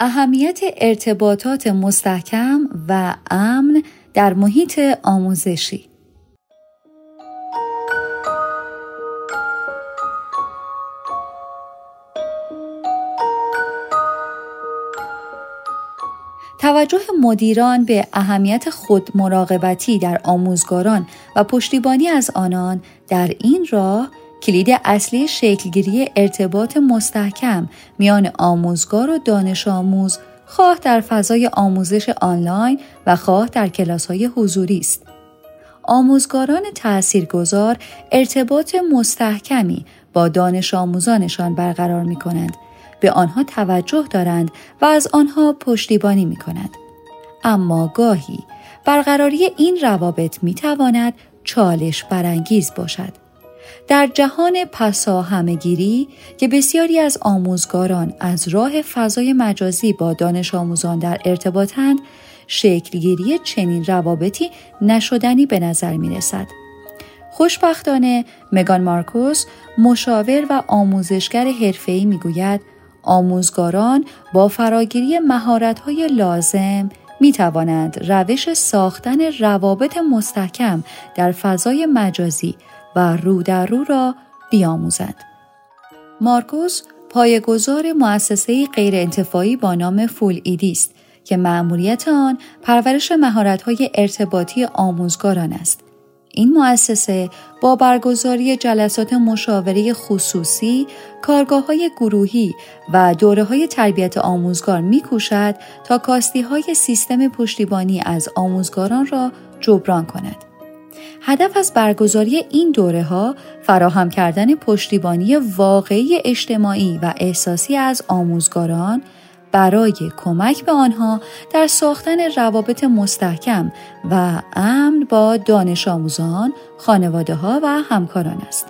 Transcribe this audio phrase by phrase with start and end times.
[0.00, 3.82] اهمیت ارتباطات مستحکم و امن
[4.14, 5.88] در محیط آموزشی.
[16.60, 21.06] توجه مدیران به اهمیت خود مراقبتی در آموزگاران
[21.36, 24.10] و پشتیبانی از آنان در این راه
[24.42, 27.68] کلید اصلی شکلگیری ارتباط مستحکم
[27.98, 34.26] میان آموزگار و دانش آموز خواه در فضای آموزش آنلاین و خواه در کلاس های
[34.26, 35.02] حضوری است.
[35.82, 37.76] آموزگاران تاثیرگذار
[38.12, 42.56] ارتباط مستحکمی با دانش آموزانشان برقرار می کنند.
[43.00, 46.70] به آنها توجه دارند و از آنها پشتیبانی می کنند.
[47.44, 48.38] اما گاهی
[48.84, 51.12] برقراری این روابط می تواند
[51.44, 53.25] چالش برانگیز باشد.
[53.88, 56.08] در جهان پسا همگیری
[56.38, 61.98] که بسیاری از آموزگاران از راه فضای مجازی با دانش آموزان در ارتباطند
[62.46, 64.50] شکلگیری چنین روابطی
[64.82, 66.46] نشدنی به نظر می رسد.
[67.30, 69.44] خوشبختانه مگان مارکوس
[69.78, 72.60] مشاور و آموزشگر حرفه‌ای می‌گوید
[73.02, 76.88] آموزگاران با فراگیری مهارت‌های لازم
[77.20, 82.54] می توانند روش ساختن روابط مستحکم در فضای مجازی
[82.96, 84.14] و رو در رو را
[84.50, 85.14] بیاموزند.
[86.20, 90.94] مارکوس پایگزار مؤسسه غیرانتفاعی با نام فول ایدی است
[91.24, 95.80] که مأموریت آن پرورش مهارت‌های ارتباطی آموزگاران است.
[96.30, 97.30] این مؤسسه
[97.60, 100.86] با برگزاری جلسات مشاوره خصوصی،
[101.22, 102.54] کارگاه های گروهی
[102.92, 109.32] و دوره های تربیت آموزگار می کوشد تا کاستی های سیستم پشتیبانی از آموزگاران را
[109.60, 110.45] جبران کند.
[111.22, 119.02] هدف از برگزاری این دوره ها فراهم کردن پشتیبانی واقعی اجتماعی و احساسی از آموزگاران
[119.52, 119.92] برای
[120.24, 121.20] کمک به آنها
[121.52, 123.72] در ساختن روابط مستحکم
[124.10, 128.66] و امن با دانش آموزان، خانواده ها و همکاران است.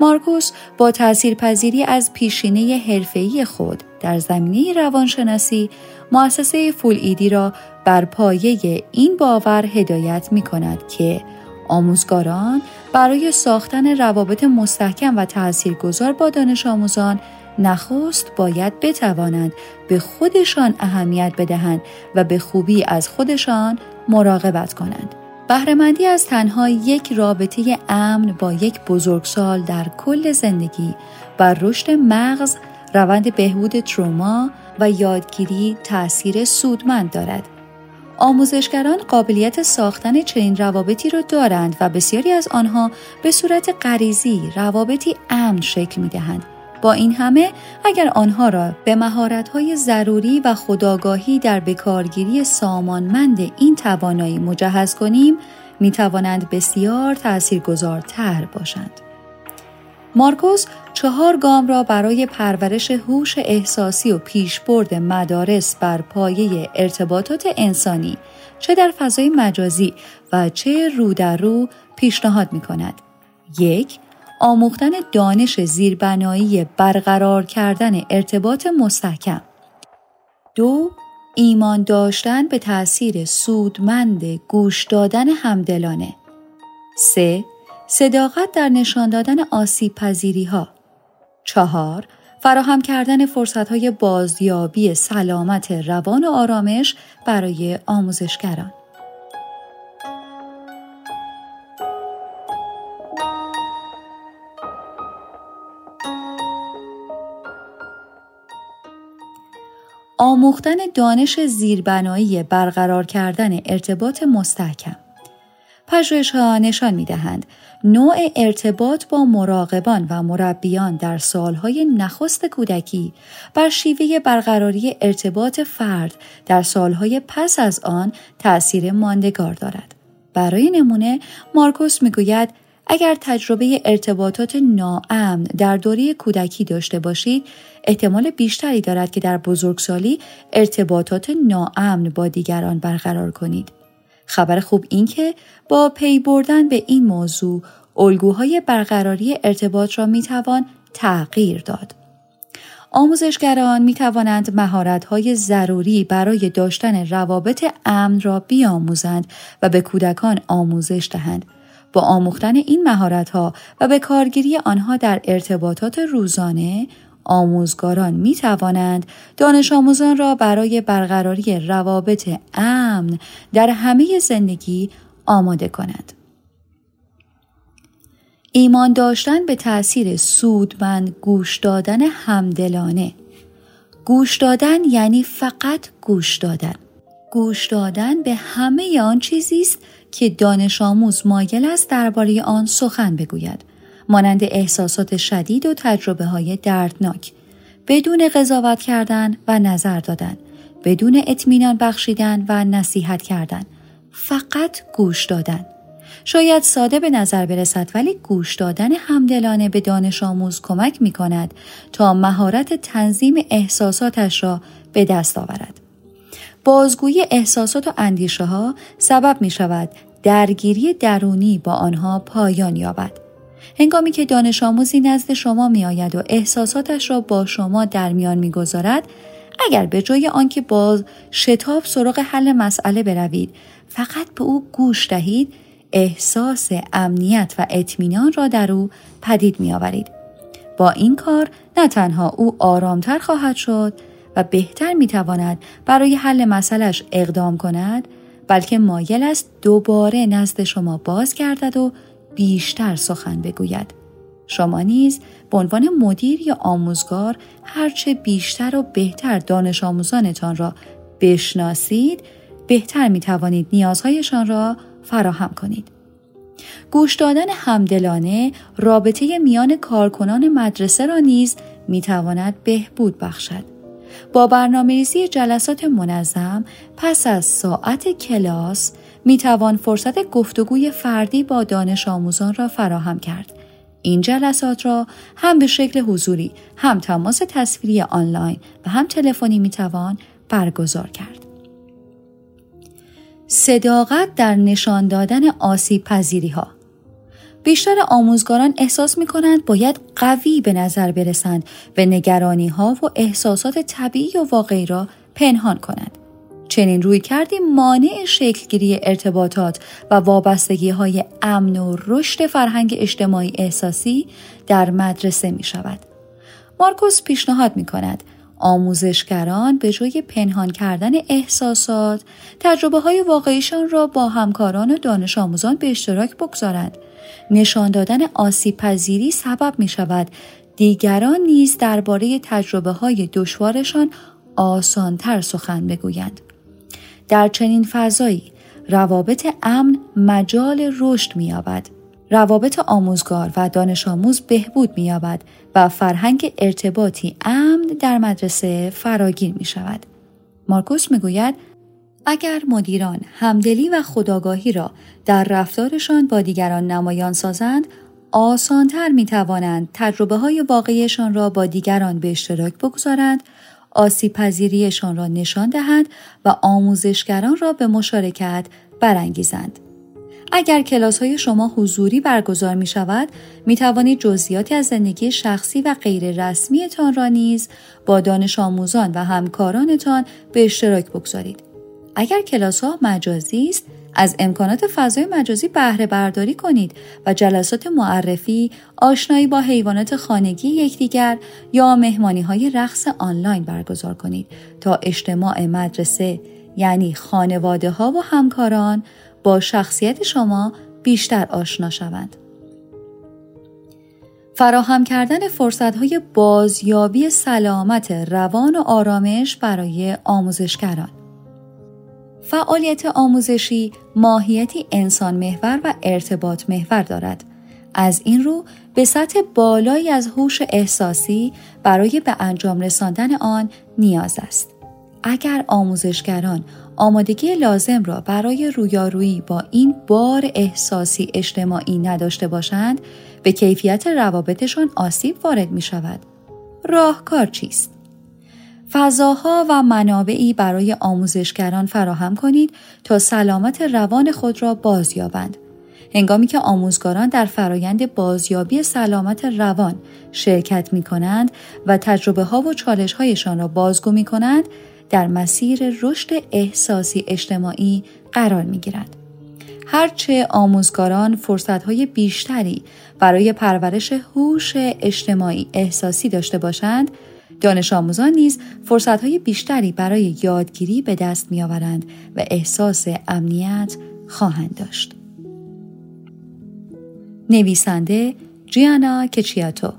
[0.00, 5.70] مارکوس با تاثیرپذیری از پیشینه حرفه‌ای خود در زمینه روانشناسی
[6.12, 7.52] مؤسسه فول ایدی را
[7.84, 11.22] بر پایه این باور هدایت می کند که
[11.68, 17.20] آموزگاران برای ساختن روابط مستحکم و تاثیرگذار با دانش آموزان
[17.58, 19.52] نخست باید بتوانند
[19.88, 21.80] به خودشان اهمیت بدهند
[22.14, 25.14] و به خوبی از خودشان مراقبت کنند.
[25.48, 30.94] بهرهمندی از تنها یک رابطه امن با یک بزرگسال در کل زندگی
[31.38, 32.56] و رشد مغز
[32.94, 37.53] روند بهبود تروما و یادگیری تأثیر سودمند دارد.
[38.18, 42.90] آموزشگران قابلیت ساختن چنین روابطی را دارند و بسیاری از آنها
[43.22, 46.44] به صورت غریزی روابطی امن شکل می دهند
[46.82, 47.50] با این همه
[47.84, 55.36] اگر آنها را به مهارت‌های ضروری و خداگاهی در بکارگیری سامانمند این توانایی مجهز کنیم
[55.80, 59.00] می توانند بسیار تاثیرگذارتر باشند.
[60.14, 68.18] مارکوس چهار گام را برای پرورش هوش احساسی و پیشبرد مدارس بر پایه ارتباطات انسانی
[68.58, 69.94] چه در فضای مجازی
[70.32, 72.94] و چه رو در رو پیشنهاد می کند.
[73.58, 73.98] یک
[74.40, 79.42] آموختن دانش زیربنایی برقرار کردن ارتباط مستحکم.
[80.54, 80.90] دو
[81.34, 86.14] ایمان داشتن به تأثیر سودمند گوش دادن همدلانه.
[86.96, 87.44] سه
[87.86, 90.68] صداقت در نشان دادن آسیب پذیری ها.
[91.44, 92.06] چهار
[92.40, 96.94] فراهم کردن فرصت های بازیابی سلامت روان و آرامش
[97.26, 98.72] برای آموزشگران.
[110.18, 114.96] آموختن دانش زیربنایی برقرار کردن ارتباط مستحکم
[115.94, 117.46] پژوهش ها نشان می دهند
[117.84, 123.12] نوع ارتباط با مراقبان و مربیان در سالهای نخست کودکی
[123.54, 126.14] بر شیوه برقراری ارتباط فرد
[126.46, 129.94] در سالهای پس از آن تأثیر ماندگار دارد.
[130.34, 131.20] برای نمونه
[131.54, 132.48] مارکوس می‌گوید
[132.86, 137.46] اگر تجربه ارتباطات ناامن در دوره کودکی داشته باشید
[137.84, 140.18] احتمال بیشتری دارد که در بزرگسالی
[140.52, 143.83] ارتباطات ناامن با دیگران برقرار کنید
[144.26, 145.34] خبر خوب این که
[145.68, 147.62] با پی بردن به این موضوع
[147.96, 151.94] الگوهای برقراری ارتباط را می توان تغییر داد.
[152.90, 159.26] آموزشگران می توانند مهارت‌های ضروری برای داشتن روابط امن را بیاموزند
[159.62, 161.44] و به کودکان آموزش دهند
[161.92, 166.88] با آموختن این مهارت‌ها و به کارگیری آنها در ارتباطات روزانه
[167.24, 169.06] آموزگاران می توانند
[169.36, 173.18] دانش آموزان را برای برقراری روابط امن
[173.52, 174.90] در همه زندگی
[175.26, 176.12] آماده کنند.
[178.52, 183.14] ایمان داشتن به تأثیر سودمند گوش دادن همدلانه.
[184.04, 186.74] گوش دادن یعنی فقط گوش دادن.
[187.32, 189.78] گوش دادن به همه آن چیزی است
[190.12, 193.64] که دانش آموز مایل است درباره آن سخن بگوید.
[194.08, 197.32] مانند احساسات شدید و تجربه های دردناک
[197.88, 200.36] بدون قضاوت کردن و نظر دادن
[200.84, 203.62] بدون اطمینان بخشیدن و نصیحت کردن
[204.12, 205.66] فقط گوش دادن
[206.24, 211.54] شاید ساده به نظر برسد ولی گوش دادن همدلانه به دانش آموز کمک می کند
[211.92, 214.60] تا مهارت تنظیم احساساتش را
[214.92, 215.80] به دست آورد.
[216.64, 219.88] بازگویی احساسات و اندیشه ها سبب می شود
[220.22, 223.23] درگیری درونی با آنها پایان یابد.
[223.78, 228.38] هنگامی که دانش آموزی نزد شما می آید و احساساتش را با شما در میان
[228.38, 229.08] می گذارد،
[229.66, 233.54] اگر به جای آنکه باز شتاب سراغ حل مسئله بروید
[233.88, 235.52] فقط به او گوش دهید
[235.92, 238.90] احساس امنیت و اطمینان را در او
[239.22, 240.06] پدید می آورید.
[240.76, 243.92] با این کار نه تنها او آرامتر خواهد شد
[244.36, 248.08] و بهتر می تواند برای حل مسئلش اقدام کند
[248.48, 251.92] بلکه مایل است دوباره نزد شما باز گردد و
[252.34, 253.94] بیشتر سخن بگوید.
[254.46, 255.20] شما نیز
[255.50, 260.74] به عنوان مدیر یا آموزگار هرچه بیشتر و بهتر دانش آموزانتان را
[261.20, 262.20] بشناسید
[262.66, 265.88] بهتر می توانید نیازهایشان را فراهم کنید.
[266.90, 271.56] گوش دادن همدلانه رابطه میان کارکنان مدرسه را نیز
[271.88, 273.64] می تواند بهبود بخشد.
[274.32, 276.64] با برنامه ریزی جلسات منظم
[276.96, 278.92] پس از ساعت کلاس
[279.24, 283.52] می توان فرصت گفتگوی فردی با دانش آموزان را فراهم کرد.
[284.02, 285.06] این جلسات را
[285.36, 288.56] هم به شکل حضوری، هم تماس تصویری آنلاین
[288.86, 290.18] و هم تلفنی می توان
[290.48, 291.46] برگزار کرد.
[293.46, 296.66] صداقت در نشان دادن آسیب پذیری ها
[297.62, 301.64] بیشتر آموزگاران احساس می کنند باید قوی به نظر برسند
[301.96, 306.18] و نگرانی ها و احساسات طبیعی و واقعی را پنهان کنند.
[306.74, 309.78] چنین روی کردیم مانع شکلگیری ارتباطات
[310.10, 314.26] و وابستگی های امن و رشد فرهنگ اجتماعی احساسی
[314.66, 315.98] در مدرسه می شود.
[316.80, 318.22] مارکوس پیشنهاد می کند
[318.58, 322.22] آموزشگران به جای پنهان کردن احساسات
[322.60, 326.98] تجربه های واقعیشان را با همکاران و دانش آموزان به اشتراک بگذارند
[327.50, 330.30] نشان دادن آسیب پذیری سبب می شود
[330.76, 334.10] دیگران نیز درباره تجربه های دشوارشان
[334.56, 336.40] آسانتر سخن بگویند
[337.28, 338.52] در چنین فضایی
[338.88, 341.86] روابط امن مجال رشد می‌یابد
[342.30, 345.42] روابط آموزگار و دانش آموز بهبود می‌یابد
[345.74, 350.06] و فرهنگ ارتباطی امن در مدرسه فراگیر می شود.
[350.68, 351.54] مارکوس می‌گوید
[352.26, 354.90] اگر مدیران همدلی و خداگاهی را
[355.24, 357.86] در رفتارشان با دیگران نمایان سازند
[358.32, 363.42] آسانتر می توانند تجربه های واقعیشان را با دیگران به اشتراک بگذارند
[363.94, 366.08] آسیب پذیریشان را نشان دهند
[366.44, 368.66] و آموزشگران را به مشارکت
[369.00, 369.78] برانگیزند.
[370.52, 373.28] اگر کلاس های شما حضوری برگزار می شود
[373.66, 377.68] می توانید جزئیاتی از زندگی شخصی و غیر رسمیتان را نیز
[378.06, 381.60] با دانش آموزان و همکارانتان به اشتراک بگذارید.
[382.16, 386.92] اگر کلاس ها مجازی است از امکانات فضای مجازی بهره برداری کنید
[387.26, 391.38] و جلسات معرفی، آشنایی با حیوانات خانگی یکدیگر
[391.72, 394.46] یا مهمانی های رقص آنلاین برگزار کنید
[394.80, 396.40] تا اجتماع مدرسه
[396.76, 399.02] یعنی خانواده ها و همکاران
[399.42, 402.36] با شخصیت شما بیشتر آشنا شوند.
[404.54, 411.23] فراهم کردن فرصت های بازیابی سلامت روان و آرامش برای آموزشگران
[412.50, 417.44] فعالیت آموزشی ماهیتی انسان محور و ارتباط محور دارد.
[417.94, 424.38] از این رو به سطح بالایی از هوش احساسی برای به انجام رساندن آن نیاز
[424.42, 424.70] است.
[425.22, 426.64] اگر آموزشگران
[426.96, 433.00] آمادگی لازم را برای رویارویی با این بار احساسی اجتماعی نداشته باشند
[433.42, 436.20] به کیفیت روابطشان آسیب وارد می شود.
[436.84, 437.93] راهکار چیست؟
[438.94, 442.74] فضاها و منابعی برای آموزشگران فراهم کنید
[443.04, 445.56] تا سلامت روان خود را بازیابند.
[446.14, 449.94] هنگامی که آموزگاران در فرایند بازیابی سلامت روان
[450.32, 451.50] شرکت می کنند
[451.86, 454.64] و تجربه ها و چالش هایشان را بازگو می کنند،
[455.10, 459.16] در مسیر رشد احساسی اجتماعی قرار می گیرند.
[459.86, 462.82] هرچه آموزگاران فرصتهای بیشتری
[463.18, 467.10] برای پرورش هوش اجتماعی احساسی داشته باشند
[467.60, 472.04] دانش آموزان نیز فرصتهای بیشتری برای یادگیری به دست میآورند
[472.36, 473.96] و احساس امنیت
[474.28, 475.14] خواهند داشت.
[477.50, 478.34] نویسنده
[478.66, 479.92] جیانا کچیاتو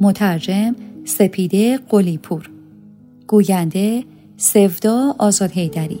[0.00, 2.50] مترجم سپیده قلیپور
[3.26, 4.04] گوینده
[4.36, 6.00] سفدا آزاد هیدری